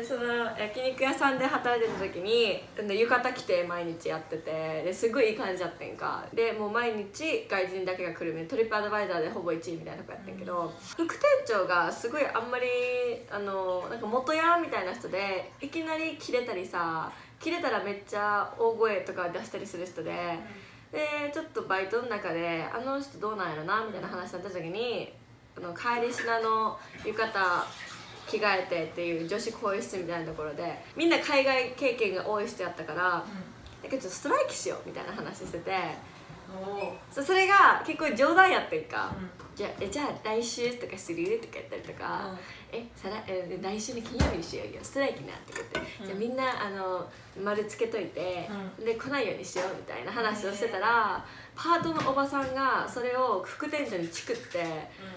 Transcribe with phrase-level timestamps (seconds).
[0.00, 0.24] えその
[0.58, 12.66] 焼肉屋さんで働いてた時にで浴衣着て毎日やっててですごいいい感じやってんかでもう毎日外人だけが来るみトリップアドバイザーでほぼ1位みたいなとこやってんけど、副店長がすごいあんまり
[13.30, 17.10] あのなんか元ヤンみたいな人でいきなり切れたりさ
[17.40, 20.12] 切れたらめっちゃ大声とか出したりする人で。
[20.88, 25.12] でちょっとバイトの中であの人どうなんやろなみたいな話になった時に
[25.54, 27.30] あの帰りしなの浴衣
[28.28, 33.24] 着替えてっていう女子更衣室みたいなところでみんな海外経験が多い人やったから、
[33.82, 35.72] だけどちょっとストライキしようみたいな話してて。
[37.12, 39.12] そそれが結構冗談やってんか、
[39.58, 41.40] じゃえじゃあ来週とかする？
[41.40, 42.30] とか言ったりとか、
[42.70, 44.78] えさらえ来週の金曜日にしようよ。
[44.84, 47.04] ストライキなって言って、じゃあみんなあの
[47.42, 48.48] 丸つけといて、
[48.78, 51.24] で来ないようにしようみたいな話をしてたら、
[51.56, 54.64] パートのおばさんがそれを副店長にチクって、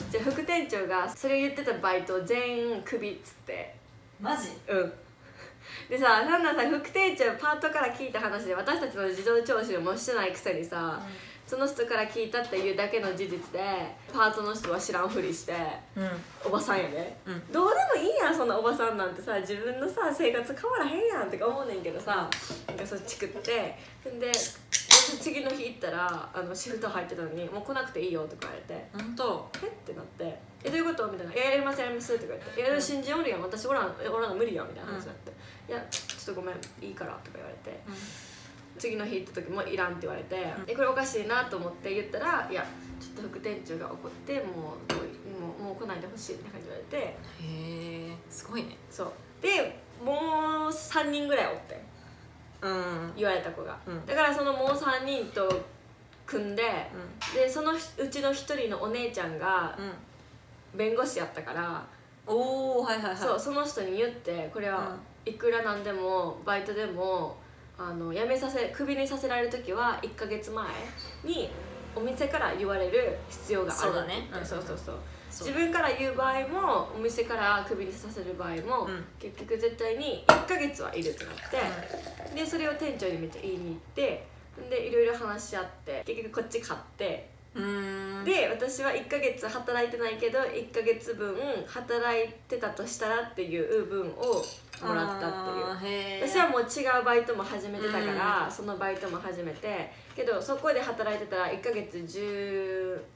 [0.10, 3.76] じゃあ副店長がそれを言ってたバイトを全員クビっつって。
[4.20, 4.50] マジ？
[4.68, 4.94] うん。
[5.88, 11.00] でさなんださ副店長パートから聞いた話で私たちの自動聴取もしてないくせにさ、
[11.52, 13.60] その人から聞いたっていうだけの事実で
[14.14, 15.52] パートの人は知らんふりして
[15.98, 16.10] うん。
[16.46, 17.52] おばさんやで、うん。
[17.52, 22.30] どうでもいいやんそんなおばさんなんてさ自分のさ生活変わらへんやんってか思うねんけどさ
[22.70, 23.52] なんかそっち食って。
[23.52, 24.32] で
[25.20, 35.32] 次の日行ったらあのシフト入ってたのに「もう来なくていいよ」とか言われて本当えってなって「えどういうこと?」みたいな「えやりますやります」とか言って「いや新人おるやん私おらんえおらんの無理やん」みたいな話になって
[35.68, 37.78] 「いやちょっとごめんいいから」とか言われて
[38.78, 40.36] 次の日行った時も「いらん」って言われて
[40.68, 42.66] 「えこれおかしいな」と思って言ったら「いや
[43.00, 48.78] ちょっと副店長が怒ってもうもうもう来ないでほしい」みたいな感じで言われてへえすごいね。
[48.90, 49.12] そう。
[49.42, 50.16] でもう
[50.72, 51.82] 3人ぐらいおって
[52.62, 53.14] うん。
[53.16, 54.06] 言われた子が、うん。
[54.06, 55.50] だからそのもう3人と
[56.26, 56.64] 組んで、
[57.34, 60.78] でそのうちの1人のお姉ちゃんがうん。
[60.78, 61.84] 弁護士やったから、
[62.26, 63.18] おおはいはいはい。
[63.18, 64.96] そうその人に言ってこれは
[65.26, 67.38] いくらなんでもバイトでも
[67.78, 70.66] あの辞めさせクビにさせられる時は1か月前
[71.24, 71.50] に
[71.96, 73.82] お店から言われる必要がある。
[73.82, 74.30] そうだね。
[74.34, 74.96] うんそうそうそう。
[75.32, 79.04] 自分から言う場合もお店からクビにさせる場合も、うん。
[79.20, 84.28] 結局絶対に1か月はいるってなって、でそれを店長にめっちゃ言いに行って
[84.70, 91.36] でいろいろ話し合って結局こっち買ってうーんで私は1ヶ月働いてないけど1ヶ月分
[91.68, 94.44] 働いてたとしたらっていう分を
[94.84, 95.32] もらったっ
[95.80, 96.28] ていう。
[96.28, 101.98] 私はもう違うバイトも始めてたから、そのバイトも始めてけどそこで働いてたら1ヶ月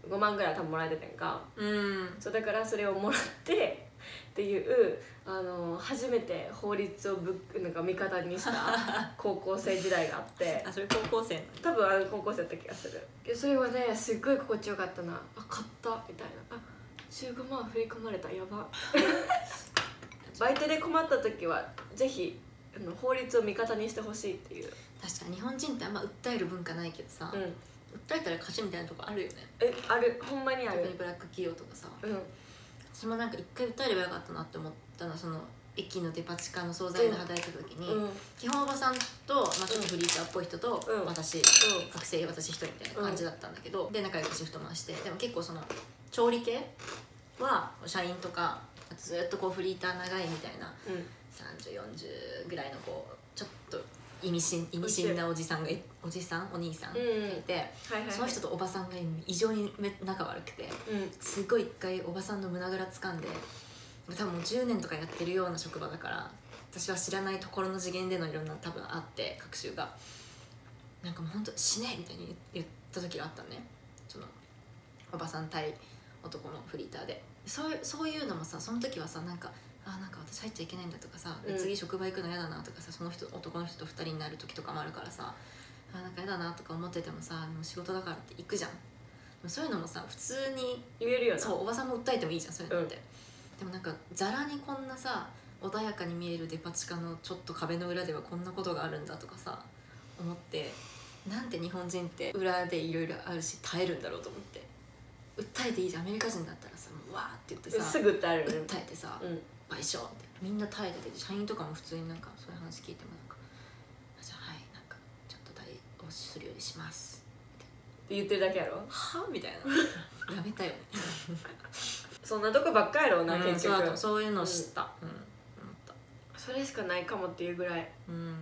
[0.09, 1.41] 15万ぐらい多分もらえてたんか。
[1.55, 2.15] うん。
[2.19, 3.88] そうだからそれをもらって
[4.31, 8.51] っていうあの初めて法律をぶなんか味方にした
[9.17, 10.63] 高校生時代があって。
[10.66, 13.01] あそれ高校生多分あの高校生だった気がする。
[13.25, 15.19] いやそれはねすっごい心地よかったな。
[15.35, 16.57] あ買ったみたいな。
[16.57, 16.59] あ
[17.09, 18.67] 15万振り込まれたやば。
[20.39, 21.65] バイトで困った時は
[21.95, 22.39] ぜひ
[22.75, 24.71] あの法律を味方にしてほしいっていう。
[25.01, 27.41] 確かに日本人ってあんま訴える文化ないけどさ、うん。
[27.41, 29.47] 訴えたら勝ちみたいなとこあるよね。
[29.59, 30.21] えある。
[30.23, 30.79] ほんまにある。
[30.79, 31.88] 特にブラック企業とかさ。
[32.03, 32.19] うん
[32.97, 35.41] 私もなんか一回訴えればよかったなって思ったのはその
[35.75, 38.09] 駅のデパ地下の惣菜で働いてた時に、うん。
[38.39, 38.94] 基本おばさん
[39.28, 41.06] と、まあ、ちょっとフリーターっぽい人と、うん。
[41.06, 41.41] 私、
[41.94, 45.61] 学生私一人みたいな感じだったんだけど、で仲良くシフト回してでも結構その
[46.09, 46.66] 調理系
[47.38, 48.61] は社員とか
[48.97, 51.06] ずっとこうフリーター長いみたいなうん。
[51.35, 53.77] 3040ぐらいのこうちょっと
[54.21, 57.03] 意味深意味深なおじさんがいおじさんお兄さんがい
[57.45, 57.59] て、は
[57.97, 58.95] いはいその人とおばさんが
[59.27, 61.11] 異常にめ仲悪くてうん。
[61.19, 63.27] すごい一回おばさんの胸ぐら掴んで
[64.15, 66.29] 多分もう10年とかやってるような職場だから
[66.71, 69.89] 私は知らないところの次元でのいろんな多分あって学習が。
[71.03, 73.63] なんかもうほんと死ねみたいに言った時があったね。
[74.07, 74.25] その
[75.13, 75.71] おばさん対
[76.23, 77.21] 男のフリーターで。
[77.45, 79.51] そういうそういうのもさその時はさなんか
[79.85, 81.57] あなんか私入っちゃいけないんだとかさ、でうん。
[81.57, 85.34] 次職場行くの嫌だなとかさその人男の人と2人になる時とかもあるからさ
[85.94, 88.72] あなんか嫌だなとか思っててもさでも仕事だからって行くじゃん。
[89.47, 91.40] そういうのもさ普通に言えるよな。
[91.40, 93.00] そうおばさんも訴えてもいいじゃんそういうのって、
[93.59, 95.27] でもなんかざらにこんなさ
[95.62, 99.59] 穏やかに見えるデパ地下のちょっと壁の裏ではこんなことがあるんだとかさ
[100.19, 100.74] 思って
[101.30, 104.63] なんて日本人って裏でいろいろあるし耐えるんだろうと思って。
[105.38, 109.39] 訴えていいじゃんアメリカ人だったらさもうわーって言ってさすぐってある訴えてさ、うん
[109.69, 113.35] 賠償ってみんな耐えてて社員とかも普通になんかそういう話聞いてもなんか
[114.19, 114.95] あじゃあはいなんか
[115.27, 115.67] ちょっと対
[116.00, 117.23] 応するようにします
[118.06, 118.77] って言ってるだけやろ？
[118.88, 119.57] はみたいな。
[120.35, 120.77] やめたよね。
[122.23, 123.85] そんなとこばっかやろうな、うん結局。
[123.88, 124.88] そうそういうのを知った。
[125.01, 125.19] うん、思っ
[125.88, 125.94] た。
[126.39, 127.89] それしかないかもっていうぐらい。
[128.07, 128.35] うん